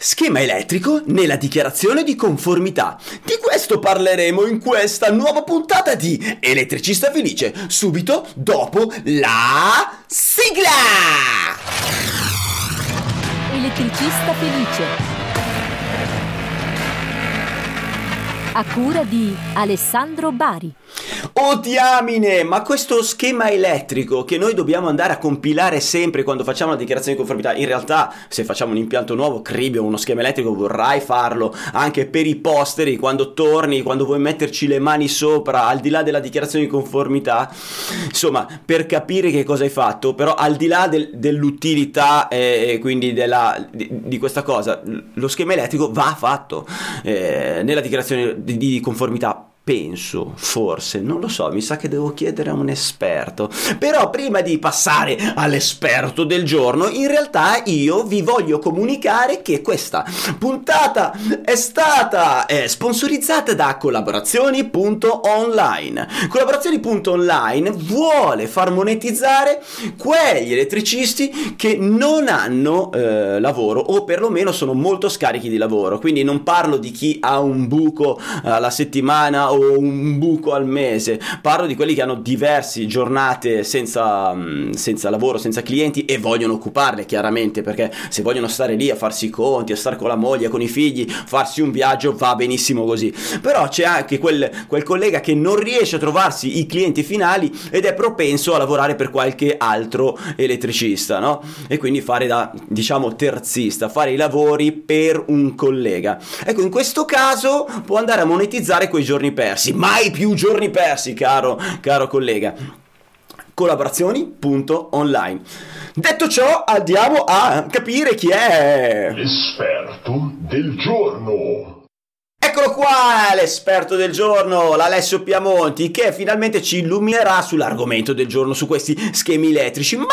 Schema 0.00 0.40
elettrico 0.40 1.02
nella 1.06 1.34
dichiarazione 1.34 2.04
di 2.04 2.14
conformità. 2.14 2.96
Di 3.24 3.36
questo 3.42 3.80
parleremo 3.80 4.46
in 4.46 4.60
questa 4.60 5.10
nuova 5.10 5.42
puntata 5.42 5.96
di 5.96 6.38
Elettricista 6.38 7.10
Felice, 7.10 7.52
subito 7.66 8.24
dopo 8.34 8.92
la 9.06 9.98
sigla! 10.06 10.70
Elettricista 13.52 14.34
Felice. 14.34 15.17
A 18.58 18.64
cura 18.64 19.04
di 19.04 19.32
Alessandro 19.54 20.32
Bari. 20.32 20.74
Oh 21.34 21.56
diamine, 21.56 22.42
ma 22.42 22.62
questo 22.62 23.02
schema 23.04 23.48
elettrico 23.48 24.24
che 24.24 24.38
noi 24.38 24.54
dobbiamo 24.54 24.88
andare 24.88 25.12
a 25.12 25.18
compilare 25.18 25.78
sempre 25.78 26.24
quando 26.24 26.42
facciamo 26.42 26.72
la 26.72 26.76
dichiarazione 26.76 27.16
di 27.16 27.24
conformità, 27.24 27.54
in 27.54 27.66
realtà 27.66 28.12
se 28.28 28.42
facciamo 28.42 28.72
un 28.72 28.78
impianto 28.78 29.14
nuovo, 29.14 29.40
Cribio, 29.40 29.84
uno 29.84 29.96
schema 29.96 30.20
elettrico, 30.20 30.52
vorrai 30.52 31.00
farlo 31.00 31.54
anche 31.72 32.06
per 32.06 32.26
i 32.26 32.34
posteri, 32.34 32.96
quando 32.96 33.34
torni, 33.34 33.82
quando 33.82 34.04
vuoi 34.04 34.18
metterci 34.18 34.66
le 34.66 34.80
mani 34.80 35.06
sopra, 35.06 35.66
al 35.66 35.78
di 35.78 35.90
là 35.90 36.02
della 36.02 36.18
dichiarazione 36.18 36.64
di 36.64 36.70
conformità, 36.70 37.48
insomma, 38.06 38.46
per 38.64 38.86
capire 38.86 39.30
che 39.30 39.44
cosa 39.44 39.62
hai 39.62 39.70
fatto, 39.70 40.14
però 40.14 40.34
al 40.34 40.56
di 40.56 40.66
là 40.66 40.88
del, 40.88 41.10
dell'utilità 41.14 42.26
e 42.26 42.72
eh, 42.72 42.78
quindi 42.78 43.12
della, 43.12 43.64
di, 43.70 43.88
di, 43.88 44.18
questa 44.18 44.42
cosa, 44.42 44.82
lo 44.84 45.28
schema 45.28 45.52
elettrico 45.52 45.92
va 45.92 46.16
fatto 46.18 46.66
eh, 47.04 47.60
nella 47.62 47.80
dichiarazione 47.80 48.34
di, 48.56 48.80
conformità 48.80 49.47
penso, 49.68 50.32
forse, 50.34 50.98
non 50.98 51.20
lo 51.20 51.28
so, 51.28 51.52
mi 51.52 51.60
sa 51.60 51.76
che 51.76 51.90
devo 51.90 52.14
chiedere 52.14 52.48
a 52.48 52.54
un 52.54 52.70
esperto. 52.70 53.50
Però 53.78 54.08
prima 54.08 54.40
di 54.40 54.58
passare 54.58 55.18
all'esperto 55.34 56.24
del 56.24 56.44
giorno, 56.44 56.88
in 56.88 57.06
realtà 57.06 57.60
io 57.66 58.02
vi 58.04 58.22
voglio 58.22 58.60
comunicare 58.60 59.42
che 59.42 59.60
questa 59.60 60.06
puntata 60.38 61.14
è 61.44 61.54
stata 61.54 62.46
eh, 62.46 62.66
sponsorizzata 62.66 63.52
da 63.52 63.76
collaborazioni.online. 63.76 66.08
Collaborazioni.online 66.30 67.70
vuole 67.72 68.46
far 68.46 68.70
monetizzare 68.70 69.62
quegli 69.98 70.54
elettricisti 70.54 71.56
che 71.58 71.76
non 71.78 72.28
hanno 72.28 72.90
eh, 72.92 73.38
lavoro 73.38 73.80
o 73.80 74.04
perlomeno 74.04 74.50
sono 74.50 74.72
molto 74.72 75.10
scarichi 75.10 75.50
di 75.50 75.58
lavoro. 75.58 75.98
Quindi 75.98 76.22
non 76.22 76.42
parlo 76.42 76.78
di 76.78 76.90
chi 76.90 77.18
ha 77.20 77.38
un 77.38 77.68
buco 77.68 78.18
eh, 78.18 78.48
alla 78.48 78.70
settimana 78.70 79.52
o 79.52 79.56
un 79.60 80.18
buco 80.18 80.52
al 80.52 80.66
mese, 80.66 81.20
parlo 81.40 81.66
di 81.66 81.74
quelli 81.74 81.94
che 81.94 82.02
hanno 82.02 82.14
diverse 82.14 82.86
giornate 82.86 83.64
senza, 83.64 84.32
mm, 84.34 84.70
senza 84.72 85.10
lavoro, 85.10 85.38
senza 85.38 85.62
clienti 85.62 86.04
e 86.04 86.18
vogliono 86.18 86.54
occuparle 86.54 87.04
chiaramente 87.04 87.62
perché 87.62 87.92
se 88.08 88.22
vogliono 88.22 88.48
stare 88.48 88.74
lì 88.74 88.90
a 88.90 88.96
farsi 88.96 89.26
i 89.26 89.30
conti, 89.30 89.72
a 89.72 89.76
stare 89.76 89.96
con 89.96 90.08
la 90.08 90.16
moglie, 90.16 90.48
con 90.48 90.62
i 90.62 90.68
figli, 90.68 91.08
farsi 91.08 91.60
un 91.60 91.70
viaggio 91.70 92.14
va 92.16 92.34
benissimo 92.34 92.84
così. 92.84 93.12
Però 93.40 93.68
c'è 93.68 93.84
anche 93.84 94.18
quel, 94.18 94.50
quel 94.66 94.82
collega 94.82 95.20
che 95.20 95.34
non 95.34 95.56
riesce 95.56 95.96
a 95.96 95.98
trovarsi 95.98 96.58
i 96.58 96.66
clienti 96.66 97.02
finali 97.02 97.52
ed 97.70 97.84
è 97.84 97.94
propenso 97.94 98.54
a 98.54 98.58
lavorare 98.58 98.94
per 98.94 99.10
qualche 99.10 99.56
altro 99.58 100.18
elettricista, 100.36 101.18
no? 101.18 101.42
E 101.66 101.78
quindi 101.78 102.00
fare 102.00 102.26
da, 102.26 102.52
diciamo, 102.66 103.14
terzista, 103.14 103.88
fare 103.88 104.12
i 104.12 104.16
lavori 104.16 104.72
per 104.72 105.22
un 105.28 105.54
collega. 105.54 106.18
Ecco, 106.44 106.62
in 106.62 106.70
questo 106.70 107.04
caso 107.04 107.66
può 107.84 107.98
andare 107.98 108.20
a 108.22 108.24
monetizzare 108.24 108.88
quei 108.88 109.04
giorni 109.04 109.32
persi 109.32 109.47
persi, 109.48 109.72
mai 109.72 110.10
più 110.10 110.34
giorni 110.34 110.68
persi, 110.68 111.14
caro, 111.14 111.58
caro 111.80 112.06
collega. 112.06 112.54
Collaborazioni.online. 113.54 115.40
Detto 115.94 116.28
ciò, 116.28 116.64
andiamo 116.66 117.24
a 117.24 117.66
capire 117.68 118.14
chi 118.14 118.28
è 118.28 119.10
l'esperto 119.14 120.32
del 120.38 120.76
giorno. 120.78 121.86
Eccolo 122.38 122.72
qua, 122.72 123.34
l'esperto 123.34 123.96
del 123.96 124.12
giorno, 124.12 124.76
l'Alessio 124.76 125.22
Piamonti, 125.22 125.90
che 125.90 126.12
finalmente 126.12 126.62
ci 126.62 126.78
illuminerà 126.78 127.42
sull'argomento 127.42 128.12
del 128.12 128.26
giorno, 128.26 128.52
su 128.52 128.66
questi 128.66 128.96
schemi 129.12 129.48
elettrici. 129.48 129.96
Ma 129.96 130.06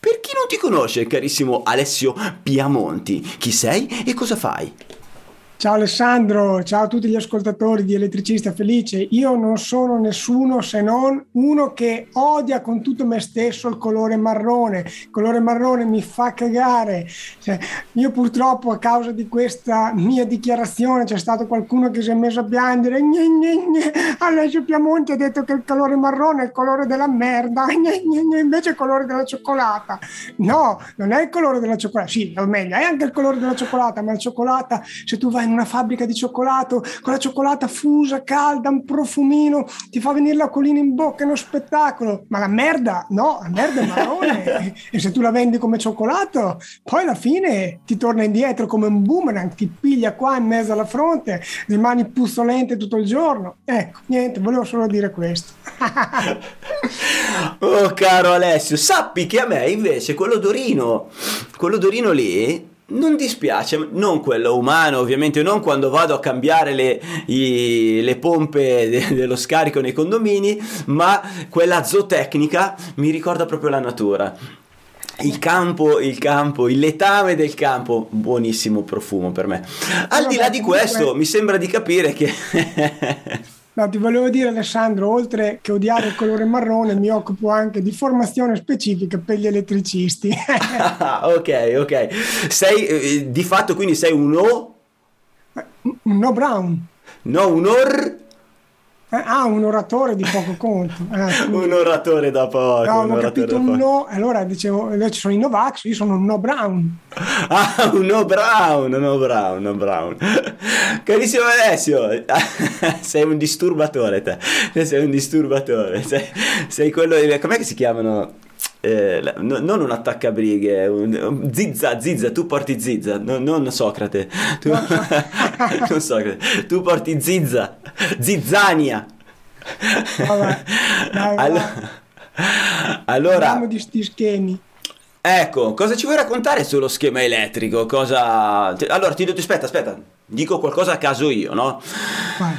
per 0.00 0.20
chi 0.20 0.32
non 0.34 0.48
ti 0.48 0.56
conosce, 0.56 1.06
carissimo 1.06 1.62
Alessio 1.64 2.14
Piamonti, 2.42 3.20
chi 3.38 3.52
sei 3.52 4.04
e 4.04 4.14
cosa 4.14 4.34
fai? 4.36 4.72
Ciao 5.64 5.76
Alessandro, 5.76 6.62
ciao 6.62 6.82
a 6.82 6.86
tutti 6.88 7.08
gli 7.08 7.16
ascoltatori 7.16 7.86
di 7.86 7.94
Elettricista 7.94 8.52
Felice. 8.52 8.98
Io 8.98 9.34
non 9.34 9.56
sono 9.56 9.98
nessuno 9.98 10.60
se 10.60 10.82
non 10.82 11.24
uno 11.30 11.72
che 11.72 12.08
odia 12.12 12.60
con 12.60 12.82
tutto 12.82 13.06
me 13.06 13.18
stesso 13.18 13.68
il 13.70 13.78
colore 13.78 14.16
marrone. 14.18 14.80
Il 14.80 15.08
colore 15.10 15.40
marrone 15.40 15.86
mi 15.86 16.02
fa 16.02 16.34
cagare. 16.34 17.06
Cioè, 17.38 17.58
io 17.92 18.10
purtroppo 18.10 18.72
a 18.72 18.78
causa 18.78 19.10
di 19.10 19.26
questa 19.26 19.94
mia 19.94 20.26
dichiarazione 20.26 21.04
c'è 21.04 21.16
stato 21.16 21.46
qualcuno 21.46 21.90
che 21.90 22.02
si 22.02 22.10
è 22.10 22.14
messo 22.14 22.40
a 22.40 22.44
piangere. 22.44 23.00
Gne, 23.00 23.26
gne, 23.26 23.54
gne. 23.56 23.92
Alessio 24.18 24.64
Piamonti 24.64 25.12
ha 25.12 25.16
detto 25.16 25.44
che 25.44 25.54
il 25.54 25.62
colore 25.66 25.96
marrone 25.96 26.42
è 26.42 26.44
il 26.44 26.52
colore 26.52 26.84
della 26.84 27.08
merda, 27.08 27.64
invece 27.70 28.68
è 28.68 28.72
il 28.72 28.76
colore 28.76 29.06
della 29.06 29.24
cioccolata. 29.24 29.98
No, 30.36 30.78
non 30.96 31.12
è 31.12 31.22
il 31.22 31.30
colore 31.30 31.58
della 31.58 31.76
cioccolata. 31.76 32.10
Sì, 32.10 32.34
o 32.36 32.44
meglio, 32.44 32.76
è 32.76 32.82
anche 32.82 33.04
il 33.04 33.12
colore 33.12 33.38
della 33.38 33.54
cioccolata, 33.54 34.02
ma 34.02 34.12
la 34.12 34.18
cioccolata, 34.18 34.82
se 35.06 35.16
tu 35.16 35.30
vai 35.30 35.44
in 35.46 35.52
una 35.54 35.64
fabbrica 35.64 36.04
di 36.06 36.14
cioccolato 36.14 36.82
con 37.00 37.12
la 37.12 37.18
cioccolata 37.18 37.66
fusa, 37.68 38.22
calda, 38.22 38.68
un 38.68 38.84
profumino, 38.84 39.66
ti 39.90 40.00
fa 40.00 40.12
venire 40.12 40.36
l'acquolina 40.36 40.78
in 40.78 40.94
bocca, 40.94 41.22
è 41.22 41.26
uno 41.26 41.36
spettacolo. 41.36 42.24
Ma 42.28 42.38
la 42.38 42.48
merda, 42.48 43.06
no, 43.10 43.38
la 43.42 43.48
merda 43.48 43.80
è 43.80 43.86
marrone. 43.86 44.74
e 44.90 44.98
se 44.98 45.12
tu 45.12 45.20
la 45.20 45.30
vendi 45.30 45.58
come 45.58 45.78
cioccolato, 45.78 46.60
poi 46.82 47.02
alla 47.02 47.14
fine 47.14 47.80
ti 47.84 47.96
torna 47.96 48.22
indietro 48.24 48.66
come 48.66 48.86
un 48.86 49.02
boomerang, 49.02 49.54
ti 49.54 49.66
piglia 49.66 50.14
qua 50.14 50.36
in 50.36 50.44
mezzo 50.44 50.72
alla 50.72 50.84
fronte, 50.84 51.42
rimani 51.66 52.06
puzzolente 52.06 52.76
tutto 52.76 52.96
il 52.96 53.06
giorno. 53.06 53.56
Ecco, 53.64 54.00
niente, 54.06 54.40
volevo 54.40 54.64
solo 54.64 54.86
dire 54.86 55.10
questo. 55.10 55.52
oh 57.60 57.92
caro 57.94 58.32
Alessio, 58.32 58.76
sappi 58.76 59.26
che 59.26 59.40
a 59.40 59.46
me 59.46 59.68
invece 59.68 60.14
quell'odorino, 60.14 61.08
quell'odorino 61.56 62.10
lì 62.10 62.72
non 62.86 63.16
dispiace, 63.16 63.88
non 63.92 64.20
quello 64.20 64.56
umano 64.56 64.98
ovviamente, 64.98 65.42
non 65.42 65.60
quando 65.60 65.88
vado 65.88 66.14
a 66.14 66.20
cambiare 66.20 66.74
le, 66.74 67.00
i, 67.26 68.00
le 68.02 68.16
pompe 68.16 68.88
de, 68.88 69.14
dello 69.14 69.36
scarico 69.36 69.80
nei 69.80 69.92
condomini, 69.92 70.60
ma 70.86 71.20
quella 71.48 71.82
zootecnica 71.82 72.76
mi 72.96 73.10
ricorda 73.10 73.46
proprio 73.46 73.70
la 73.70 73.80
natura. 73.80 74.36
Il 75.20 75.38
campo, 75.38 76.00
il 76.00 76.18
campo, 76.18 76.68
il 76.68 76.80
letame 76.80 77.36
del 77.36 77.54
campo, 77.54 78.08
buonissimo 78.10 78.82
profumo 78.82 79.30
per 79.30 79.46
me. 79.46 79.64
Al 80.08 80.26
di 80.26 80.36
là 80.36 80.48
di 80.48 80.60
questo, 80.60 81.14
mi 81.14 81.24
sembra 81.24 81.56
di 81.56 81.68
capire 81.68 82.12
che 82.12 82.32
No, 83.76 83.88
ti 83.88 83.98
volevo 83.98 84.30
dire 84.30 84.50
Alessandro, 84.50 85.10
oltre 85.10 85.58
che 85.60 85.72
odiare 85.72 86.06
il 86.06 86.14
colore 86.14 86.44
marrone, 86.44 86.94
mi 86.94 87.08
occupo 87.10 87.50
anche 87.50 87.82
di 87.82 87.90
formazione 87.90 88.54
specifica 88.54 89.18
per 89.18 89.38
gli 89.38 89.48
elettricisti. 89.48 90.30
ok, 90.30 91.74
ok. 91.78 92.08
Sei 92.50 92.86
eh, 92.86 93.32
di 93.32 93.42
fatto 93.42 93.74
quindi 93.74 93.96
sei 93.96 94.12
un 94.12 94.36
O? 94.36 94.74
Un 95.82 96.18
no 96.18 96.32
brown. 96.32 96.86
No, 97.22 97.48
un 97.48 97.66
or? 97.66 98.16
Eh, 99.14 99.22
ah, 99.24 99.44
un 99.44 99.62
oratore 99.62 100.16
di 100.16 100.26
poco 100.28 100.56
conto. 100.56 100.94
Eh, 101.12 101.44
un 101.54 101.72
oratore 101.72 102.32
da 102.32 102.48
poco. 102.48 102.84
No, 102.84 103.14
ho 103.14 103.18
capito 103.18 103.54
un 103.54 103.76
no, 103.76 104.06
allora 104.08 104.42
dicevo, 104.42 104.90
ci 105.08 105.20
sono 105.20 105.34
i 105.34 105.38
Novax, 105.38 105.84
io 105.84 105.94
sono 105.94 106.14
un 106.14 106.24
no 106.24 106.38
brown. 106.38 106.98
Ah, 107.46 107.90
un 107.92 108.06
no 108.06 108.24
brown, 108.24 108.90
no 108.90 109.18
brown, 109.18 109.62
no 109.62 109.74
brown. 109.74 110.16
Carissimo 111.04 111.44
Alessio, 111.44 112.24
sei 113.00 113.22
un 113.22 113.38
disturbatore 113.38 114.22
te, 114.22 114.38
sei 114.84 115.04
un 115.04 115.10
disturbatore, 115.10 116.02
sei, 116.02 116.26
sei 116.66 116.90
quello, 116.90 117.14
com'è 117.38 117.56
che 117.56 117.64
si 117.64 117.74
chiamano? 117.74 118.32
Eh, 118.84 119.22
no, 119.38 119.60
non 119.60 119.80
un 119.80 119.90
attaccabrighe, 119.90 120.86
un, 120.88 121.14
un 121.14 121.54
zizza, 121.54 121.98
zizza, 121.98 122.30
tu 122.32 122.44
porti 122.44 122.78
zizza, 122.78 123.16
no, 123.16 123.38
non 123.38 123.72
Socrate, 123.72 124.28
tu, 124.60 124.68
non 125.88 126.00
Socrate, 126.00 126.66
tu 126.66 126.82
porti 126.82 127.18
zizza, 127.18 127.78
zizzania. 128.20 129.06
Vabbè, 130.18 130.62
dai, 131.14 131.36
allora, 131.40 131.72
allora 133.06 133.38
parliamo 133.38 133.66
di 133.68 133.78
sti 133.78 134.02
schemi. 134.02 134.60
Ecco, 135.18 135.72
cosa 135.72 135.96
ci 135.96 136.04
vuoi 136.04 136.18
raccontare 136.18 136.62
sullo 136.62 136.88
schema 136.88 137.22
elettrico? 137.22 137.86
Cosa... 137.86 138.76
Allora, 138.88 139.14
ti 139.14 139.24
dico, 139.24 139.38
aspetta, 139.38 139.64
aspetta, 139.64 139.98
dico 140.26 140.58
qualcosa 140.58 140.92
a 140.92 140.98
caso 140.98 141.30
io, 141.30 141.54
no? 141.54 141.80
Vai. 142.38 142.54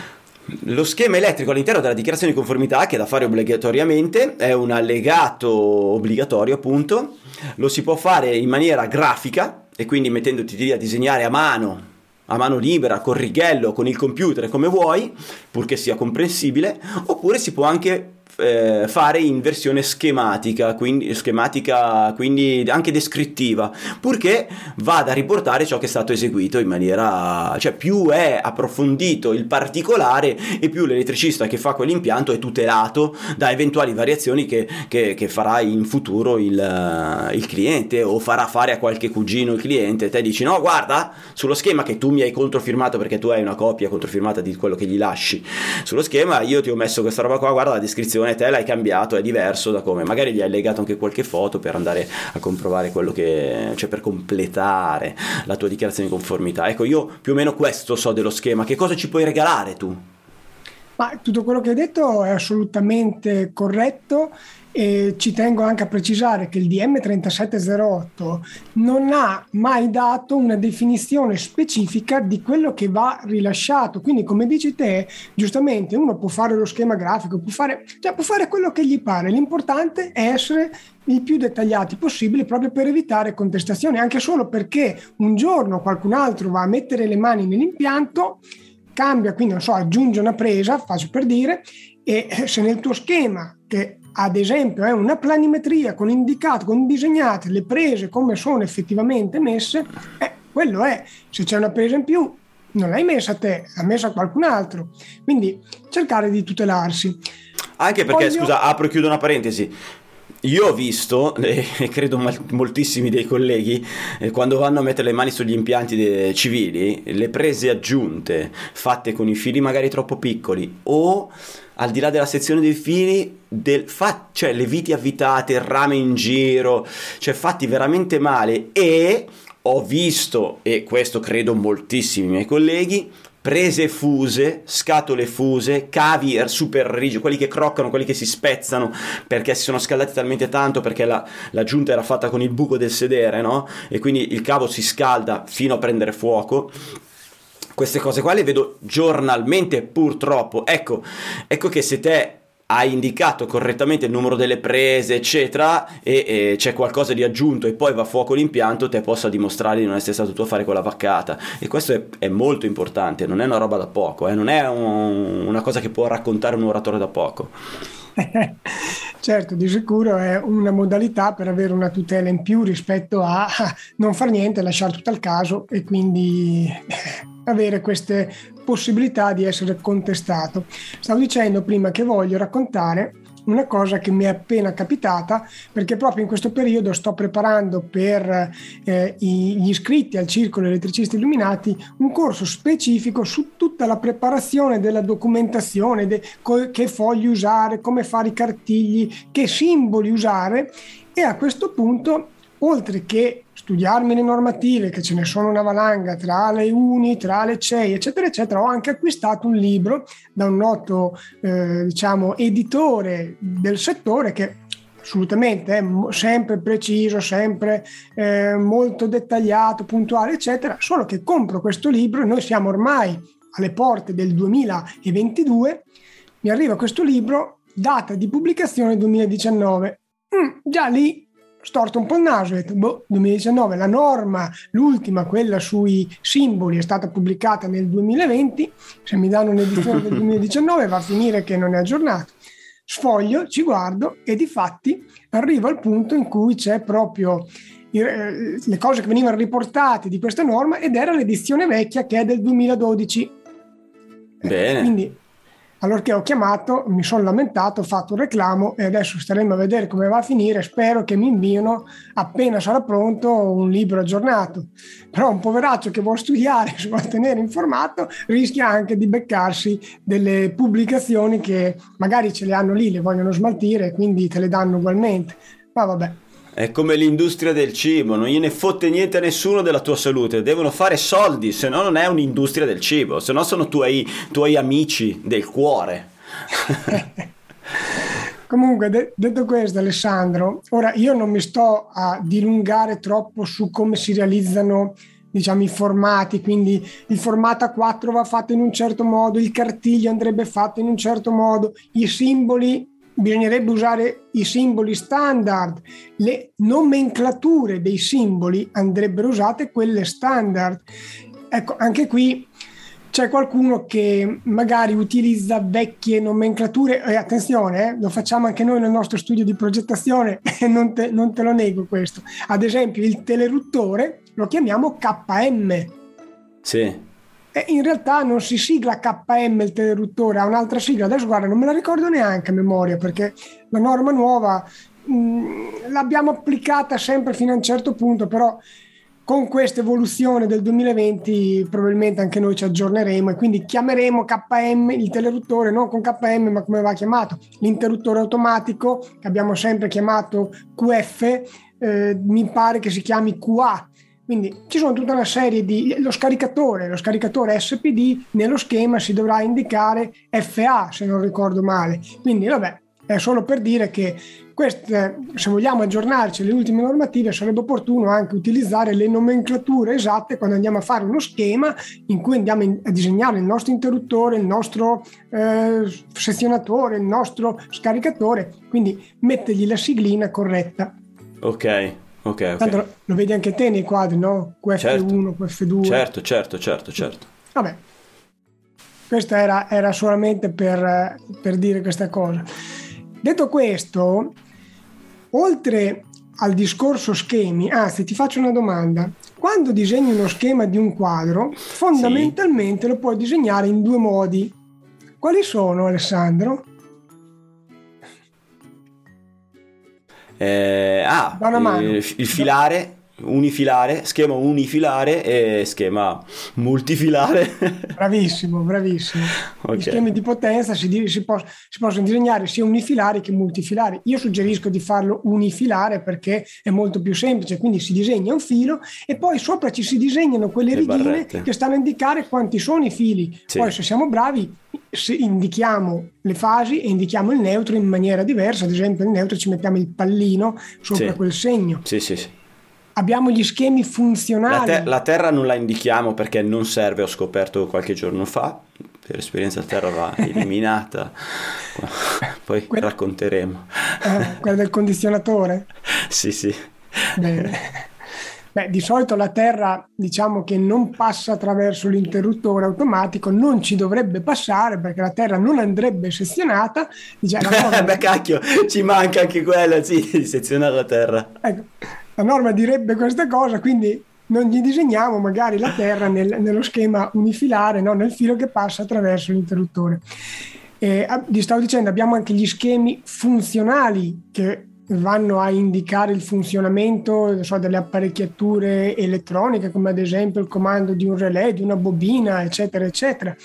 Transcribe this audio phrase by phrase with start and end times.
[0.66, 4.70] Lo schema elettrico all'interno della dichiarazione di conformità, che è da fare obbligatoriamente, è un
[4.70, 7.18] allegato obbligatorio appunto,
[7.56, 11.82] lo si può fare in maniera grafica e quindi mettendoti lì a disegnare a mano,
[12.26, 15.12] a mano libera, con righello, con il computer, come vuoi,
[15.50, 22.64] purché sia comprensibile, oppure si può anche eh, fare in versione schematica quindi, schematica, quindi
[22.68, 24.48] anche descrittiva, purché
[24.78, 29.46] vada a riportare ciò che è stato eseguito in maniera, cioè più è approfondito il
[29.46, 35.28] particolare e più l'elettricista che fa quell'impianto è tutelato da eventuali variazioni che, che, che
[35.28, 40.10] farà in futuro il, il, cliente o farà fare a qualche cugino il cliente.
[40.10, 43.56] Te dici no, guarda, sullo schema che tu mi hai controfirmato perché tu hai una
[43.56, 45.44] copia controfirmata di quello che gli lasci
[45.84, 49.16] sullo schema, io ti ho messo questa roba qua, guarda la descrizione, te l'hai cambiato,
[49.16, 52.90] è diverso da come, magari gli hai legato anche qualche foto per andare a comprovare
[52.92, 56.68] quello che, cioè per completare la tua dichiarazione di conformità.
[56.68, 59.96] Ecco, io più o meno questo so dello schema, che cosa ci puoi regalare tu?
[60.96, 64.32] Ma tutto quello che hai detto è assolutamente corretto
[64.78, 70.58] e ci tengo anche a precisare che il DM 3708 non ha mai dato una
[70.58, 74.02] definizione specifica di quello che va rilasciato.
[74.02, 78.24] Quindi, come dici te, giustamente uno può fare lo schema grafico, può fare, cioè può
[78.26, 79.30] fare quello che gli pare.
[79.30, 80.72] L'importante è essere
[81.06, 86.50] il più dettagliati possibile proprio per evitare contestazioni, anche solo perché un giorno qualcun altro
[86.50, 88.40] va a mettere le mani nell'impianto
[88.92, 91.64] cambia, quindi non so, aggiunge una presa, faccio per dire,
[92.04, 97.50] e se nel tuo schema, che ad esempio è una planimetria con indicato, con disegnate
[97.50, 99.86] le prese come sono effettivamente messe,
[100.18, 102.34] eh, quello è, se c'è una presa in più
[102.76, 104.90] non l'hai messa a te, l'ha messa a qualcun altro.
[105.24, 105.60] Quindi
[105.90, 107.18] cercare di tutelarsi.
[107.78, 108.40] Anche perché, Voglio...
[108.40, 109.74] scusa, apro e chiudo una parentesi.
[110.42, 112.22] Io ho visto, e credo
[112.52, 113.86] moltissimi dei colleghi,
[114.20, 119.14] eh, quando vanno a mettere le mani sugli impianti de- civili, le prese aggiunte fatte
[119.14, 121.32] con i fili magari troppo piccoli o
[121.76, 125.96] al di là della sezione dei fili, del fa- cioè le viti avvitate, il rame
[125.96, 126.86] in giro,
[127.20, 129.26] cioè fatti veramente male e
[129.62, 133.12] ho visto, e questo credo moltissimi miei colleghi,
[133.46, 138.92] prese fuse, scatole fuse, cavi super rigidi, quelli che croccano, quelli che si spezzano
[139.28, 142.76] perché si sono scaldati talmente tanto perché la, la giunta era fatta con il buco
[142.78, 143.68] del sedere, no?
[143.88, 146.72] E quindi il cavo si scalda fino a prendere fuoco
[147.76, 151.04] queste cose qua le vedo giornalmente purtroppo ecco
[151.48, 156.74] ecco che se te hai indicato correttamente il numero delle prese, eccetera, e, e, c'è
[156.74, 160.14] qualcosa di aggiunto e poi va a fuoco l'impianto, te possa dimostrare di non essere
[160.14, 161.38] stato tu a fare quella vaccata.
[161.60, 164.34] E questo è, è molto importante, non è una roba da poco, eh?
[164.34, 167.50] non è un, una cosa che può raccontare un oratore da poco.
[169.20, 173.48] certo, di sicuro è una modalità per avere una tutela in più rispetto a
[173.98, 176.68] non far niente, lasciare tutto al caso e quindi
[177.46, 178.32] avere queste
[178.64, 180.66] possibilità di essere contestato.
[181.00, 183.14] Stavo dicendo prima che voglio raccontare
[183.46, 188.50] una cosa che mi è appena capitata perché proprio in questo periodo sto preparando per
[188.84, 195.02] eh, gli iscritti al Circolo Elettricisti Illuminati un corso specifico su tutta la preparazione della
[195.02, 200.72] documentazione, de, co- che fogli usare, come fare i cartigli, che simboli usare
[201.14, 206.16] e a questo punto oltre che studiarmi le normative, che ce ne sono una valanga
[206.16, 210.58] tra le uni, tra le CEI, eccetera, eccetera, ho anche acquistato un libro da un
[210.58, 214.64] noto, eh, diciamo, editore del settore che
[215.02, 217.86] assolutamente è sempre preciso, sempre
[218.16, 223.18] eh, molto dettagliato, puntuale, eccetera, solo che compro questo libro e noi siamo ormai
[223.58, 225.84] alle porte del 2022,
[226.42, 230.00] mi arriva questo libro, data di pubblicazione 2019.
[230.36, 231.25] Mm, già lì
[231.66, 236.08] storto un po' il naso e ho detto, boh, 2019, la norma, l'ultima, quella sui
[236.22, 238.72] simboli, è stata pubblicata nel 2020,
[239.04, 242.34] se mi danno un'edizione del 2019 va a finire che non è aggiornato.
[242.86, 247.48] Sfoglio, ci guardo e di fatti arrivo al punto in cui c'è proprio
[247.90, 252.26] eh, le cose che venivano riportate di questa norma ed era l'edizione vecchia che è
[252.26, 253.32] del 2012.
[254.40, 254.80] Bene.
[254.82, 255.18] Quindi
[255.86, 259.88] allorché ho chiamato, mi sono lamentato, ho fatto un reclamo e adesso staremo a vedere
[259.88, 260.62] come va a finire.
[260.62, 264.68] Spero che mi inviino appena sarà pronto un libro aggiornato.
[265.10, 270.52] Però un poveraccio che vuole studiare, si vuole tenere informato, rischia anche di beccarsi delle
[270.52, 275.36] pubblicazioni che magari ce le hanno lì, le vogliono smaltire, quindi te le danno ugualmente.
[275.74, 276.25] Ma vabbè.
[276.56, 280.72] È come l'industria del cibo, non gliene fotte niente a nessuno della tua salute, devono
[280.72, 285.20] fare soldi, se no non è un'industria del cibo, se no sono tuoi, tuoi amici
[285.22, 286.12] del cuore.
[288.48, 293.98] Comunque, de- detto questo, Alessandro, ora io non mi sto a dilungare troppo su come
[293.98, 294.94] si realizzano
[295.30, 300.10] diciamo, i formati, quindi il formato A4 va fatto in un certo modo, il cartiglio
[300.10, 305.82] andrebbe fatto in un certo modo, i simboli bisognerebbe usare i simboli standard,
[306.18, 310.82] le nomenclature dei simboli andrebbero usate quelle standard.
[311.50, 312.48] Ecco, anche qui
[313.16, 318.92] c'è qualcuno che magari utilizza vecchie nomenclature e attenzione, eh, lo facciamo anche noi nel
[318.92, 322.22] nostro studio di progettazione non te, non te lo nego questo.
[322.48, 325.86] Ad esempio il teleruttore lo chiamiamo KM.
[326.62, 327.05] Sì.
[327.68, 331.06] In realtà non si sigla KM il teleruttore, ha un'altra sigla.
[331.06, 333.34] Adesso guarda, non me la ricordo neanche a memoria perché
[333.70, 334.64] la norma nuova
[335.06, 338.58] mh, l'abbiamo applicata sempre fino a un certo punto, però
[339.26, 345.10] con questa evoluzione del 2020 probabilmente anche noi ci aggiorneremo e quindi chiameremo KM il
[345.10, 351.42] teleruttore non con KM ma come va chiamato l'interruttore automatico che abbiamo sempre chiamato QF
[351.80, 353.90] eh, mi pare che si chiami QA
[354.26, 359.14] quindi ci sono tutta una serie di lo scaricatore lo scaricatore SPD nello schema si
[359.14, 364.16] dovrà indicare FA se non ricordo male quindi vabbè è solo per dire che
[364.56, 370.56] queste, se vogliamo aggiornarci alle ultime normative, sarebbe opportuno anche utilizzare le nomenclature esatte quando
[370.56, 371.76] andiamo a fare uno schema
[372.08, 378.54] in cui andiamo a disegnare il nostro interruttore, il nostro eh, sezionatore, il nostro scaricatore,
[378.70, 380.96] quindi mettergli la siglina corretta.
[381.42, 382.04] Ok.
[382.26, 384.56] Ok, Tanto lo, lo vedi anche te nei quadri, no?
[384.66, 385.36] QF1, certo.
[385.40, 385.84] QF2.
[385.84, 387.28] Certo, certo, certo, certo.
[387.54, 387.76] Vabbè,
[389.08, 392.44] questo era, era solamente per, per dire questa cosa.
[393.22, 394.34] Detto questo,
[395.30, 396.04] oltre
[396.38, 399.08] al discorso schemi, anzi ti faccio una domanda.
[399.38, 402.88] Quando disegni uno schema di un quadro, fondamentalmente sì.
[402.88, 404.52] lo puoi disegnare in due modi.
[405.20, 406.64] Quali sono, Alessandro?
[410.38, 411.38] Eh, ah,
[411.80, 416.24] il, il filare unifilare, schema unifilare e schema
[416.56, 417.54] multifilare.
[417.96, 419.24] Bravissimo, bravissimo.
[419.66, 419.78] Okay.
[419.78, 424.00] Gli schemi di potenza si, si, pos- si, possono disegnare sia unifilari che multifilari.
[424.04, 428.80] Io suggerisco di farlo unifilare perché è molto più semplice, quindi si disegna un filo
[429.08, 432.92] e poi sopra ci si disegnano quelle righine che stanno a indicare quanti sono i
[432.92, 433.36] fili.
[433.48, 433.58] Sì.
[433.58, 434.54] Poi se siamo bravi
[435.18, 439.50] indichiamo le fasi e indichiamo il neutro in maniera diversa, ad esempio il neutro ci
[439.50, 441.16] mettiamo il pallino sopra sì.
[441.16, 441.82] quel segno.
[441.84, 442.44] Sì, sì, sì
[442.98, 444.68] abbiamo gli schemi funzionali.
[444.68, 448.60] La, te- la, Terra non la indichiamo perché non serve, ho scoperto qualche giorno fa,
[449.06, 451.12] per esperienza la Terra va eliminata,
[452.44, 453.68] poi que- racconteremo.
[454.04, 455.68] Eh, quella del condizionatore?
[456.10, 456.54] sì, sì.
[457.18, 457.94] Bene.
[458.56, 464.22] Beh, di solito la Terra diciamo che non passa attraverso l'interruttore automatico, non ci dovrebbe
[464.22, 466.88] passare perché la Terra non andrebbe sezionata.
[467.20, 467.50] Diciamo,
[467.84, 471.32] Beh, cacchio, ci manca anche quella, sì, di sezionare la Terra.
[471.42, 471.64] Ecco,
[472.16, 477.10] la norma direbbe questa cosa, quindi non gli disegniamo magari la terra nel, nello schema
[477.14, 477.94] unifilare, no?
[477.94, 480.02] nel filo che passa attraverso l'interruttore.
[480.80, 487.42] Eh, vi stavo dicendo, abbiamo anche gli schemi funzionali che vanno a indicare il funzionamento
[487.44, 492.44] so, delle apparecchiature elettroniche, come ad esempio il comando di un relè, di una bobina,
[492.44, 493.36] eccetera, eccetera.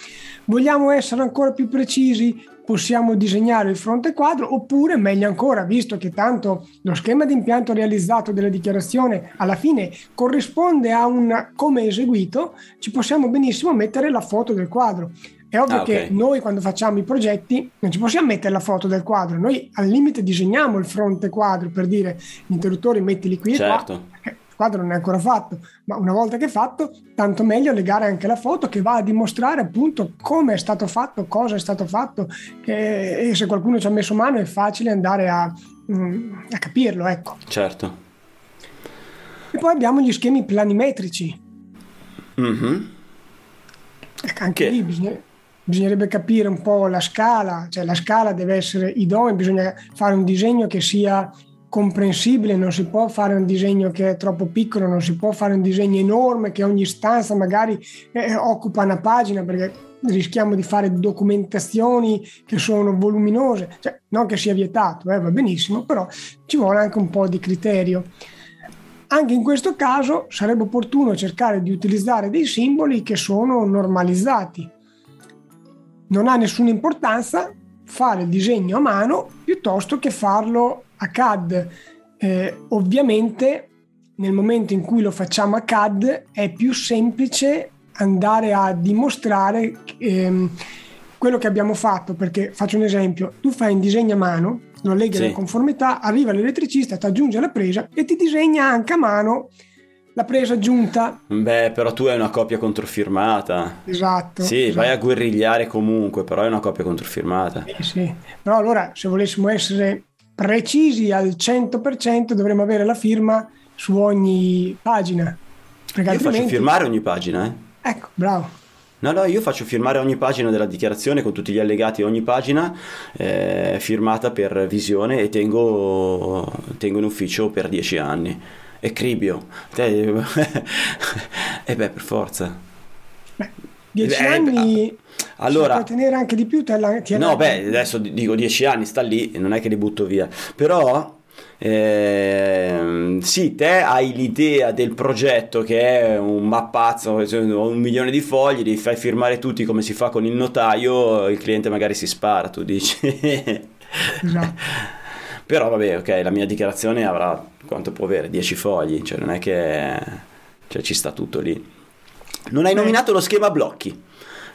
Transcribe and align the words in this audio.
Vogliamo 0.45 0.91
essere 0.91 1.23
ancora 1.23 1.53
più 1.53 1.69
precisi? 1.69 2.59
possiamo 2.71 3.17
disegnare 3.17 3.71
il 3.71 3.77
fronte 3.77 4.13
quadro 4.13 4.55
oppure 4.55 4.97
meglio 4.97 5.27
ancora, 5.27 5.65
visto 5.65 5.97
che 5.97 6.11
tanto 6.11 6.69
lo 6.83 6.95
schema 6.95 7.25
di 7.25 7.33
impianto 7.33 7.73
realizzato 7.73 8.31
della 8.31 8.49
dichiarazione 8.49 9.33
alla 9.39 9.57
fine 9.57 9.91
corrisponde 10.15 10.93
a 10.93 11.05
un 11.05 11.49
come 11.57 11.87
eseguito, 11.87 12.55
ci 12.79 12.93
possiamo 12.93 13.29
benissimo 13.29 13.73
mettere 13.73 14.09
la 14.09 14.21
foto 14.21 14.53
del 14.53 14.69
quadro. 14.69 15.11
È 15.51 15.59
ovvio 15.59 15.79
ah, 15.79 15.83
okay. 15.83 16.07
che 16.07 16.13
noi 16.13 16.39
quando 16.39 16.61
facciamo 16.61 16.99
i 16.99 17.03
progetti 17.03 17.69
non 17.81 17.91
ci 17.91 17.99
possiamo 17.99 18.29
mettere 18.29 18.53
la 18.53 18.61
foto 18.61 18.87
del 18.87 19.03
quadro, 19.03 19.37
noi 19.37 19.69
al 19.75 19.89
limite 19.89 20.23
disegniamo 20.23 20.79
il 20.79 20.85
fronte 20.85 21.29
quadro 21.29 21.71
per 21.71 21.89
dire 21.89 22.17
gli 22.47 22.53
interruttori 22.53 23.01
mettili 23.01 23.37
qui 23.37 23.57
certo. 23.57 23.93
e 23.93 23.97
qua. 23.97 24.31
Eh, 24.31 24.37
quadro 24.55 24.83
non 24.83 24.93
è 24.93 24.95
ancora 24.95 25.19
fatto, 25.19 25.59
ma 25.87 25.97
una 25.97 26.13
volta 26.13 26.37
che 26.37 26.45
è 26.45 26.49
fatto, 26.49 26.93
tanto 27.17 27.43
meglio 27.43 27.73
legare 27.73 28.07
anche 28.07 28.29
la 28.29 28.37
foto 28.37 28.69
che 28.69 28.81
va 28.81 28.97
a 28.97 29.03
dimostrare 29.03 29.63
appunto 29.63 30.13
come 30.21 30.53
è 30.53 30.59
stato 30.59 30.87
fatto, 30.87 31.25
cosa 31.25 31.57
è 31.57 31.59
stato 31.59 31.85
fatto 31.85 32.29
che, 32.63 33.31
e 33.31 33.35
se 33.35 33.47
qualcuno 33.47 33.81
ci 33.81 33.89
ha 33.89 33.91
messo 33.91 34.15
mano 34.15 34.39
è 34.39 34.45
facile 34.45 34.91
andare 34.91 35.29
a, 35.29 35.53
mm, 35.91 36.43
a 36.51 36.59
capirlo, 36.59 37.07
ecco. 37.07 37.39
Certo. 37.49 37.97
E 39.51 39.59
poi 39.59 39.73
abbiamo 39.73 40.01
gli 40.01 40.13
schemi 40.13 40.45
planimetrici. 40.45 41.41
Mm-hmm. 42.41 42.87
Ecco, 44.23 44.45
anche 44.45 44.65
che... 44.65 44.71
lì 44.71 44.83
bisogna, 44.83 45.19
bisognerebbe 45.65 46.07
capire 46.07 46.49
un 46.49 46.63
po' 46.63 46.87
la 46.87 47.01
scala, 47.01 47.67
cioè 47.69 47.85
la 47.85 47.95
scala 47.95 48.33
deve 48.33 48.57
essere 48.57 48.91
idonea, 48.91 49.35
bisogna 49.35 49.75
fare 49.95 50.15
un 50.15 50.25
disegno 50.25 50.67
che 50.67 50.81
sia 50.81 51.31
comprensibile, 51.69 52.57
non 52.57 52.73
si 52.73 52.87
può 52.87 53.07
fare 53.09 53.35
un 53.35 53.47
disegno 53.47 53.91
che 53.91 54.11
è 54.11 54.17
troppo 54.17 54.47
piccolo, 54.47 54.89
non 54.89 55.01
si 55.01 55.17
può 55.17 55.31
fare 55.31 55.55
un 55.55 55.63
disegno 55.63 55.99
enorme 55.99 56.51
che 56.51 56.65
ogni 56.65 56.85
stanza 56.85 57.37
magari 57.37 57.79
eh, 58.13 58.35
occupa 58.35 58.83
una 58.83 58.99
pagina 58.99 59.45
perché 59.45 59.73
rischiamo 60.03 60.55
di 60.55 60.63
fare 60.63 60.93
documentazioni 60.93 62.27
che 62.45 62.59
sono 62.59 62.97
voluminose, 62.97 63.77
cioè, 63.81 64.01
non 64.09 64.27
che 64.27 64.37
sia 64.37 64.53
vietato, 64.53 65.11
eh, 65.11 65.21
va 65.21 65.31
benissimo, 65.31 65.85
però 65.85 66.07
ci 66.47 66.57
vuole 66.57 66.81
anche 66.81 66.99
un 66.99 67.09
po' 67.09 67.29
di 67.29 67.39
criterio. 67.39 68.03
Anche 69.09 69.35
in 69.35 69.43
questo 69.43 69.77
caso 69.77 70.27
sarebbe 70.29 70.63
opportuno 70.63 71.17
cercare 71.17 71.63
di 71.63 71.71
utilizzare 71.71 72.31
dei 72.31 72.47
simboli 72.47 73.03
che 73.03 73.17
sono 73.17 73.65
normalizzati. 73.65 74.69
Non 76.11 76.29
ha 76.29 76.37
nessuna 76.37 76.71
importanza 76.71 77.53
fare 77.85 78.23
il 78.23 78.29
disegno 78.29 78.77
a 78.77 78.81
mano 78.81 79.29
piuttosto 79.45 79.99
che 79.99 80.11
farlo 80.11 80.85
a 80.97 81.09
CAD. 81.09 81.69
Eh, 82.17 82.57
ovviamente 82.69 83.69
nel 84.17 84.33
momento 84.33 84.73
in 84.73 84.83
cui 84.83 85.01
lo 85.01 85.11
facciamo 85.11 85.57
a 85.57 85.63
CAD 85.63 86.25
è 86.33 86.53
più 86.53 86.73
semplice 86.73 87.71
andare 87.95 88.53
a 88.53 88.73
dimostrare 88.73 89.81
ehm, 89.99 90.51
quello 91.19 91.39
che 91.39 91.47
abbiamo 91.47 91.75
fatto, 91.75 92.15
perché 92.15 92.51
faccio 92.53 92.77
un 92.77 92.85
esempio, 92.85 93.35
tu 93.41 93.51
fai 93.51 93.73
un 93.73 93.81
disegno 93.81 94.15
a 94.15 94.19
mano, 94.19 94.61
lo 94.83 94.95
leghi 94.95 95.17
sì. 95.17 95.25
alla 95.25 95.33
conformità, 95.33 96.01
arriva 96.01 96.33
l'elettricista, 96.33 96.97
ti 96.97 97.07
aggiunge 97.07 97.41
la 97.41 97.51
presa 97.51 97.89
e 97.93 98.05
ti 98.05 98.17
disegna 98.17 98.67
anche 98.67 98.95
a 98.95 98.97
mano 98.97 99.51
la 100.15 100.25
presa 100.25 100.55
aggiunta. 100.55 101.21
Beh, 101.27 101.71
però 101.73 101.93
tu 101.93 102.07
hai 102.07 102.17
una 102.17 102.31
copia 102.31 102.59
controfirmata. 102.59 103.83
Esatto. 103.85 104.43
Sì, 104.43 104.65
esatto. 104.65 104.81
vai 104.81 104.91
a 104.91 104.97
guerrigliare 104.97 105.67
comunque, 105.67 106.25
però 106.25 106.43
hai 106.43 106.49
una 106.49 106.61
copia 106.61 106.85
controfirmata. 106.85 107.65
Sì, 107.77 107.83
sì. 107.83 108.15
Però 108.43 108.57
allora, 108.57 108.93
se 108.95 109.09
volessimo 109.09 109.49
essere 109.49 110.05
precisi 110.35 111.13
al 111.13 111.35
100% 111.37 112.33
dovremmo 112.33 112.63
avere 112.63 112.85
la 112.85 112.95
firma 112.95 113.49
su 113.75 113.97
ogni 113.97 114.77
pagina. 114.81 115.37
Perché 115.87 116.03
Io 116.03 116.11
altrimenti... 116.11 116.39
faccio 116.39 116.57
firmare 116.57 116.85
ogni 116.85 117.01
pagina, 117.01 117.47
eh? 117.47 117.53
Ecco, 117.83 118.09
bravo. 118.15 118.59
No, 119.01 119.13
no, 119.13 119.25
io 119.25 119.41
faccio 119.41 119.65
firmare 119.65 119.99
ogni 119.99 120.17
pagina 120.17 120.51
della 120.51 120.67
dichiarazione 120.67 121.23
con 121.23 121.33
tutti 121.33 121.53
gli 121.53 121.59
allegati, 121.59 122.03
ogni 122.03 122.21
pagina 122.21 122.77
eh, 123.13 123.79
firmata 123.81 124.31
per 124.31 124.67
visione 124.67 125.21
e 125.21 125.31
tengo, 125.31 126.51
tengo 126.77 126.99
in 126.99 127.05
ufficio 127.05 127.49
per 127.49 127.69
dieci 127.71 127.97
anni. 127.97 128.39
E 128.81 128.93
cribio. 128.93 129.47
E 129.77 130.13
beh, 131.77 131.91
per 131.91 132.01
forza. 132.01 132.57
Beh, 133.37 133.51
dieci 133.91 134.23
Eh, 134.23 134.27
anni... 134.27 134.97
allora- 135.37 135.77
se 135.77 135.83
puoi 135.83 135.97
tenere 135.97 136.15
anche 136.17 136.35
di 136.35 136.47
più, 136.47 136.65
te 136.65 136.79
la, 136.79 137.01
ti 137.03 137.17
No, 137.19 137.37
beh, 137.37 137.67
adesso 137.67 137.99
dico 137.99 138.35
dieci 138.35 138.65
anni, 138.65 138.87
sta 138.87 139.03
lì, 139.03 139.33
non 139.37 139.53
è 139.53 139.61
che 139.61 139.69
li 139.69 139.77
butto 139.77 140.07
via. 140.07 140.29
Però, 140.55 141.19
ehm, 141.59 143.21
sì, 143.21 143.55
te 143.55 143.81
hai 143.83 144.13
l'idea 144.15 144.73
del 144.73 144.95
progetto 144.95 145.63
che 145.63 146.01
è 146.01 146.19
un 146.19 146.47
mappazzo, 146.49 147.27
cioè, 147.27 147.41
un 147.41 147.79
milione 147.79 148.11
di 148.11 148.21
fogli, 148.21 148.63
li 148.63 148.77
fai 148.77 148.97
firmare 148.97 149.39
tutti 149.39 149.65
come 149.65 149.83
si 149.83 149.93
fa 149.93 150.09
con 150.09 150.25
il 150.25 150.33
notaio, 150.33 151.29
il 151.29 151.39
cliente 151.39 151.69
magari 151.69 151.95
si 151.95 152.07
spara, 152.07 152.49
tu 152.49 152.63
dici. 152.65 152.97
Esatto. 154.23 154.55
Però 155.51 155.69
vabbè, 155.69 155.97
ok, 155.99 156.21
la 156.23 156.31
mia 156.31 156.47
dichiarazione 156.47 157.05
avrà 157.05 157.45
quanto 157.67 157.91
può 157.91 158.05
avere? 158.05 158.31
10 158.31 158.55
fogli, 158.55 159.03
cioè 159.03 159.19
non 159.19 159.31
è 159.31 159.41
che 159.41 159.99
cioè, 160.69 160.81
ci 160.81 160.95
sta 160.95 161.11
tutto 161.11 161.41
lì. 161.41 161.61
Non 162.51 162.67
hai 162.67 162.75
nominato 162.75 163.11
lo 163.11 163.19
schema 163.19 163.51
blocchi. 163.51 164.01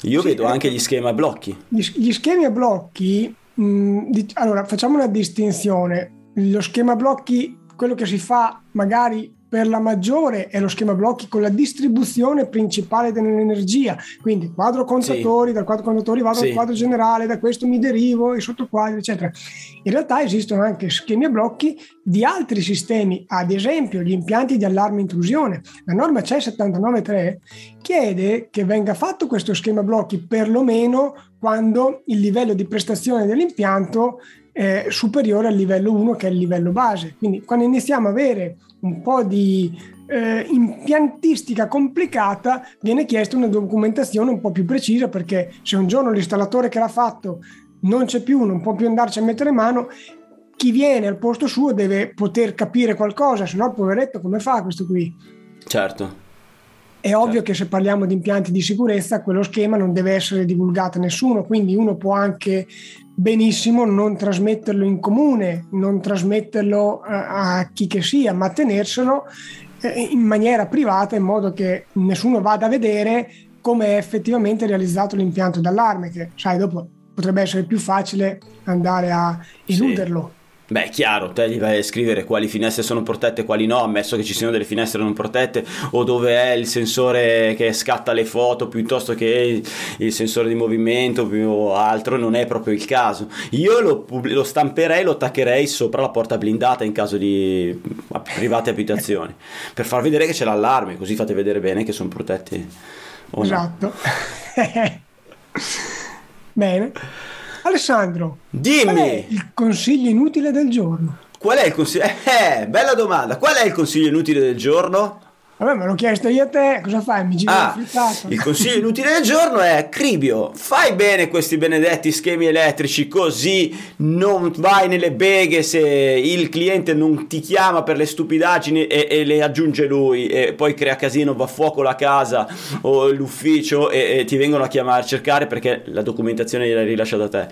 Io 0.03 0.21
Sì, 0.21 0.27
vedo 0.29 0.45
anche 0.45 0.71
gli 0.71 0.79
schema 0.79 1.11
blocchi. 1.11 1.53
Gli, 1.67 1.81
gli 1.95 2.13
schemi 2.13 2.45
a 2.45 2.49
blocchi, 2.49 3.35
mh, 3.55 4.09
di- 4.09 4.25
allora 4.35 4.63
facciamo 4.63 4.95
una 4.95 5.07
distinzione. 5.07 6.29
Lo 6.35 6.61
schema 6.61 6.95
blocchi, 6.95 7.57
quello 7.75 7.93
che 7.93 8.05
si 8.05 8.17
fa 8.17 8.61
magari 8.71 9.34
per 9.55 9.69
la 9.69 9.79
maggiore 9.79 10.47
è 10.47 10.59
lo 10.59 10.67
schema 10.67 10.93
blocchi 10.93 11.29
con 11.29 11.39
la 11.39 11.47
distribuzione 11.47 12.45
principale 12.45 13.13
dell'energia, 13.13 13.95
quindi 14.21 14.51
quadro 14.53 14.83
contatori, 14.83 15.53
dal 15.53 15.63
quadro 15.63 15.85
contatori 15.85 16.19
vado 16.19 16.39
Sì. 16.39 16.47
al 16.47 16.53
quadro 16.53 16.73
generale, 16.73 17.25
da 17.25 17.39
questo 17.39 17.65
mi 17.65 17.79
derivo 17.79 18.35
i 18.35 18.41
sottoquadri, 18.41 18.97
eccetera. 18.97 19.31
In 19.83 19.91
realtà 19.93 20.21
esistono 20.21 20.63
anche 20.63 20.89
schemi 20.89 21.23
a 21.23 21.29
blocchi 21.29 21.79
di 22.03 22.25
altri 22.25 22.59
sistemi, 22.59 23.23
ad 23.29 23.49
esempio 23.49 24.01
gli 24.01 24.11
impianti 24.11 24.57
di 24.57 24.65
allarme 24.65 24.99
intrusione. 24.99 25.61
La 25.85 25.93
norma 25.93 26.21
CE 26.21 26.41
793 26.41 27.39
chiede 27.81 28.49
che 28.51 28.65
venga 28.65 28.93
fatto 28.93 29.25
questo 29.25 29.53
schema 29.53 29.83
blocchi 29.83 30.17
perlomeno 30.17 31.13
quando 31.39 32.01
il 32.07 32.19
livello 32.19 32.53
di 32.53 32.65
prestazione 32.67 33.25
dell'impianto 33.25 34.19
è 34.55 34.85
superiore 34.87 35.49
al 35.49 35.53
livello 35.53 35.91
1 35.91 36.15
che 36.15 36.27
è 36.27 36.29
il 36.29 36.37
livello 36.37 36.71
base. 36.71 37.15
Quindi 37.17 37.41
quando 37.43 37.65
iniziamo 37.65 38.07
a 38.07 38.11
avere 38.11 38.55
un 38.79 39.01
po' 39.01 39.21
di 39.21 39.77
eh, 40.07 40.45
impiantistica 40.49 41.67
complicata 41.67 42.65
viene 42.79 43.03
chiesta 43.03 43.35
una 43.35 43.47
documentazione 43.47 44.31
un 44.31 44.39
po' 44.39 44.51
più 44.51 44.63
precisa 44.63 45.09
perché 45.09 45.51
se 45.61 45.75
un 45.75 45.87
giorno 45.87 46.09
l'installatore 46.09 46.69
che 46.69 46.79
l'ha 46.79 46.87
fatto 46.87 47.39
non 47.81 48.05
c'è 48.05 48.21
più, 48.21 48.45
non 48.45 48.61
può 48.61 48.75
più 48.75 48.87
andarci 48.87 49.19
a 49.19 49.23
mettere 49.23 49.51
mano, 49.51 49.89
chi 50.55 50.71
viene 50.71 51.07
al 51.07 51.17
posto 51.17 51.47
suo 51.47 51.73
deve 51.73 52.13
poter 52.13 52.55
capire 52.55 52.95
qualcosa, 52.95 53.45
se 53.45 53.57
no 53.57 53.65
il 53.65 53.73
poveretto 53.73 54.21
come 54.21 54.39
fa 54.39 54.63
questo 54.63 54.85
qui? 54.85 55.13
Certo. 55.67 56.23
È 57.05 57.13
ovvio 57.15 57.33
Certo. 57.33 57.51
che 57.51 57.53
se 57.53 57.67
parliamo 57.67 58.07
di 58.07 58.15
impianti 58.15 58.51
di 58.51 58.61
sicurezza, 58.61 59.21
quello 59.21 59.43
schema 59.43 59.77
non 59.77 59.93
deve 59.93 60.13
essere 60.13 60.43
divulgato 60.43 60.97
a 60.97 61.01
nessuno, 61.01 61.43
quindi 61.43 61.75
uno 61.75 61.97
può 61.97 62.13
anche 62.13 62.65
benissimo 63.13 63.85
non 63.85 64.17
trasmetterlo 64.17 64.83
in 64.83 64.99
comune, 64.99 65.67
non 65.73 66.01
trasmetterlo 66.01 67.05
eh, 67.05 67.13
a 67.13 67.69
chi 67.71 67.85
che 67.85 68.01
sia, 68.01 68.33
ma 68.33 68.49
tenerselo 68.49 69.25
eh, 69.81 70.07
in 70.09 70.21
maniera 70.21 70.65
privata 70.65 71.15
in 71.15 71.21
modo 71.21 71.53
che 71.53 71.85
nessuno 71.91 72.41
vada 72.41 72.65
a 72.65 72.69
vedere 72.69 73.29
come 73.61 73.85
è 73.85 73.97
effettivamente 73.97 74.65
realizzato 74.65 75.15
l'impianto 75.15 75.61
d'allarme, 75.61 76.09
che 76.09 76.31
sai, 76.33 76.57
dopo 76.57 76.87
potrebbe 77.13 77.43
essere 77.43 77.65
più 77.65 77.77
facile 77.77 78.39
andare 78.63 79.11
a 79.11 79.39
eluderlo. 79.67 80.34
Beh, 80.67 80.85
è 80.85 80.89
chiaro, 80.89 81.31
te 81.31 81.47
gli 81.47 81.59
vai 81.59 81.77
a 81.77 81.83
scrivere 81.83 82.23
quali 82.23 82.47
finestre 82.47 82.81
sono 82.81 83.03
protette 83.03 83.41
e 83.41 83.45
quali 83.45 83.67
no, 83.67 83.83
ammesso 83.83 84.15
che 84.15 84.23
ci 84.23 84.33
siano 84.33 84.51
delle 84.51 84.63
finestre 84.63 84.99
non 84.99 85.13
protette, 85.13 85.63
o 85.91 86.03
dove 86.03 86.35
è 86.35 86.53
il 86.53 86.65
sensore 86.65 87.53
che 87.55 87.71
scatta 87.71 88.13
le 88.13 88.25
foto 88.25 88.67
piuttosto 88.67 89.13
che 89.13 89.61
il 89.97 90.11
sensore 90.11 90.47
di 90.47 90.55
movimento 90.55 91.29
o 91.29 91.75
altro, 91.75 92.17
non 92.17 92.33
è 92.33 92.47
proprio 92.47 92.73
il 92.73 92.83
caso. 92.85 93.29
Io 93.51 93.79
lo, 93.79 94.07
lo 94.23 94.43
stamperei, 94.43 95.03
lo 95.03 95.11
attaccherei 95.11 95.67
sopra 95.67 96.01
la 96.01 96.09
porta 96.09 96.39
blindata 96.39 96.83
in 96.83 96.93
caso 96.93 97.17
di 97.17 97.79
private 98.33 98.71
abitazioni, 98.71 99.35
per 99.71 99.85
far 99.85 100.01
vedere 100.01 100.25
che 100.25 100.33
c'è 100.33 100.45
l'allarme, 100.45 100.97
così 100.97 101.13
fate 101.13 101.35
vedere 101.35 101.59
bene 101.59 101.83
che 101.83 101.91
sono 101.91 102.09
protetti. 102.09 102.67
o 103.29 103.37
no. 103.37 103.43
Esatto. 103.43 103.93
Bene. 106.53 106.91
Alessandro, 107.65 108.37
Dimmi! 108.51 109.25
il 109.29 109.47
consiglio 109.55 110.07
inutile 110.07 110.51
del 110.51 110.69
giorno? 110.69 111.17
Qual 111.39 111.57
è 111.57 111.65
il 111.65 111.73
consiglio? 111.73 112.03
Eh, 112.23 112.67
bella 112.67 112.93
domanda. 112.93 113.37
Qual 113.37 113.55
è 113.55 113.65
il 113.65 113.71
consiglio 113.71 114.07
inutile 114.07 114.39
del 114.39 114.55
giorno? 114.55 115.19
Vabbè, 115.57 115.73
me 115.73 115.85
l'ho 115.85 115.95
chiesto 115.95 116.27
io 116.27 116.43
a 116.43 116.47
te, 116.47 116.81
cosa 116.83 116.99
fai? 116.99 117.25
Mi 117.25 117.37
giri 117.37 117.49
Ah, 117.53 117.77
il 118.27 118.41
consiglio 118.41 118.75
inutile 118.75 119.13
del 119.13 119.23
giorno 119.23 119.59
è 119.59 119.87
Cribio, 119.89 120.51
fai 120.53 120.91
bene 120.95 121.29
questi 121.29 121.55
benedetti 121.55 122.11
schemi 122.11 122.47
elettrici 122.47 123.07
così 123.07 123.73
non 123.97 124.51
vai 124.57 124.89
nelle 124.89 125.13
beghe 125.13 125.63
se 125.63 125.79
il 125.79 126.49
cliente 126.49 126.93
non 126.93 127.27
ti 127.27 127.39
chiama 127.39 127.83
per 127.83 127.95
le 127.95 128.05
stupidaggini 128.05 128.87
e, 128.87 129.07
e 129.09 129.23
le 129.23 129.41
aggiunge 129.41 129.85
lui 129.85 130.27
e 130.27 130.51
poi 130.51 130.73
crea 130.73 130.97
casino, 130.97 131.33
va 131.33 131.45
a 131.45 131.47
fuoco 131.47 131.81
la 131.81 131.95
casa 131.95 132.45
o 132.81 133.09
l'ufficio 133.11 133.89
e, 133.89 134.19
e 134.19 134.25
ti 134.25 134.35
vengono 134.35 134.65
a 134.65 134.67
chiamare 134.67 135.03
a 135.03 135.05
cercare 135.05 135.47
perché 135.47 135.83
la 135.85 136.01
documentazione 136.01 136.67
gliel'hai 136.67 136.85
rilasciata 136.85 137.23
a 137.23 137.29
te. 137.29 137.47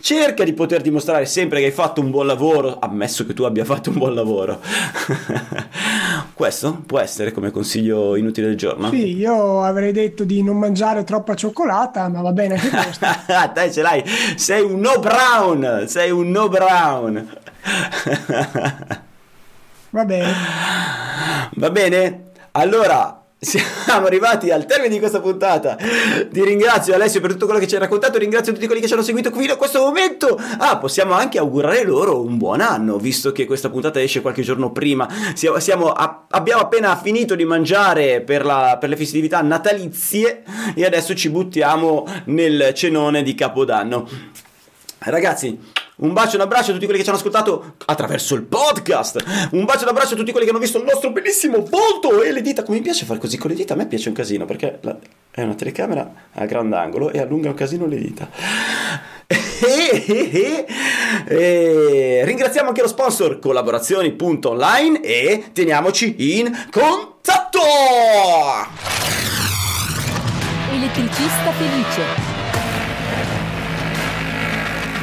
Cerca 0.00 0.44
di 0.44 0.52
poter 0.52 0.82
dimostrare 0.82 1.24
sempre 1.24 1.60
che 1.60 1.66
hai 1.66 1.72
fatto 1.72 2.02
un 2.02 2.10
buon 2.10 2.26
lavoro, 2.26 2.78
ammesso 2.78 3.24
che 3.24 3.32
tu 3.32 3.44
abbia 3.44 3.64
fatto 3.64 3.88
un 3.88 3.96
buon 3.96 4.14
lavoro. 4.14 4.60
Questo 6.34 6.82
può 6.84 6.98
essere 6.98 7.32
come 7.46 7.50
consiglio 7.50 8.16
inutile 8.16 8.48
del 8.48 8.56
giorno. 8.56 8.90
Sì, 8.90 9.16
io 9.16 9.62
avrei 9.62 9.92
detto 9.92 10.24
di 10.24 10.42
non 10.42 10.58
mangiare 10.58 11.04
troppa 11.04 11.34
cioccolata, 11.34 12.08
ma 12.08 12.20
va 12.20 12.32
bene 12.32 12.54
anche 12.54 12.68
questo. 12.68 13.06
Dai, 13.52 13.72
ce 13.72 13.82
l'hai. 13.82 14.02
Sei 14.36 14.62
un 14.62 14.80
no 14.80 14.98
brown. 14.98 15.84
Sei 15.86 16.10
un 16.10 16.30
no 16.30 16.48
brown. 16.48 17.28
Va 19.90 20.04
bene. 20.04 20.32
Va 21.54 21.70
bene? 21.70 22.22
Allora. 22.52 23.20
Siamo 23.38 24.06
arrivati 24.06 24.50
al 24.50 24.64
termine 24.64 24.94
di 24.94 24.98
questa 24.98 25.20
puntata. 25.20 25.76
Ti 25.76 26.42
ringrazio 26.42 26.94
Alessio 26.94 27.20
per 27.20 27.32
tutto 27.32 27.44
quello 27.44 27.60
che 27.60 27.68
ci 27.68 27.74
hai 27.74 27.80
raccontato. 27.80 28.16
Ringrazio 28.18 28.52
tutti 28.52 28.64
quelli 28.64 28.80
che 28.80 28.86
ci 28.86 28.94
hanno 28.94 29.02
seguito 29.02 29.30
fino 29.30 29.52
a 29.52 29.56
questo 29.56 29.80
momento. 29.80 30.38
Ah, 30.58 30.78
possiamo 30.78 31.12
anche 31.12 31.38
augurare 31.38 31.84
loro 31.84 32.20
un 32.22 32.38
buon 32.38 32.60
anno, 32.62 32.96
visto 32.96 33.32
che 33.32 33.44
questa 33.44 33.68
puntata 33.68 34.00
esce 34.00 34.22
qualche 34.22 34.40
giorno 34.42 34.72
prima. 34.72 35.06
Siamo, 35.34 35.58
siamo 35.58 35.92
a- 35.92 36.24
abbiamo 36.30 36.62
appena 36.62 36.96
finito 36.96 37.34
di 37.34 37.44
mangiare 37.44 38.22
per, 38.22 38.44
la- 38.44 38.78
per 38.80 38.88
le 38.88 38.96
festività 38.96 39.42
natalizie 39.42 40.42
e 40.74 40.84
adesso 40.86 41.14
ci 41.14 41.28
buttiamo 41.28 42.06
nel 42.24 42.72
cenone 42.74 43.22
di 43.22 43.34
Capodanno. 43.34 44.08
Ragazzi, 44.98 45.60
un 45.98 46.12
bacio 46.12 46.32
e 46.32 46.36
un 46.36 46.42
abbraccio 46.42 46.70
a 46.70 46.74
tutti 46.74 46.84
quelli 46.84 46.98
che 46.98 47.04
ci 47.04 47.10
hanno 47.10 47.18
ascoltato 47.18 47.74
attraverso 47.86 48.34
il 48.34 48.42
podcast. 48.42 49.24
Un 49.52 49.64
bacio 49.64 49.80
e 49.80 49.82
un 49.84 49.88
abbraccio 49.88 50.14
a 50.14 50.16
tutti 50.16 50.30
quelli 50.30 50.44
che 50.46 50.52
hanno 50.52 50.60
visto 50.60 50.78
il 50.78 50.84
nostro 50.84 51.10
bellissimo 51.10 51.64
volto 51.68 52.22
e 52.22 52.32
le 52.32 52.42
dita. 52.42 52.62
Come 52.62 52.76
mi 52.78 52.82
piace 52.82 53.06
fare 53.06 53.18
così 53.18 53.38
con 53.38 53.50
le 53.50 53.56
dita? 53.56 53.72
A 53.72 53.76
me 53.76 53.86
piace 53.86 54.08
un 54.08 54.14
casino 54.14 54.44
perché 54.44 54.78
la- 54.82 54.96
è 55.30 55.42
una 55.42 55.54
telecamera 55.54 56.12
a 56.32 56.44
grandangolo 56.44 57.10
e 57.10 57.20
allunga 57.20 57.48
un 57.48 57.54
casino 57.54 57.86
le 57.86 57.98
dita. 57.98 58.28
E, 59.58 60.04
e- 60.06 60.66
e- 61.26 62.24
ringraziamo 62.26 62.68
anche 62.68 62.82
lo 62.82 62.88
sponsor 62.88 63.38
collaborazioni.online 63.38 65.00
e 65.00 65.44
teniamoci 65.52 66.14
in 66.38 66.66
contatto. 66.70 67.58
Elettricista 70.72 71.52
felice. 71.56 72.25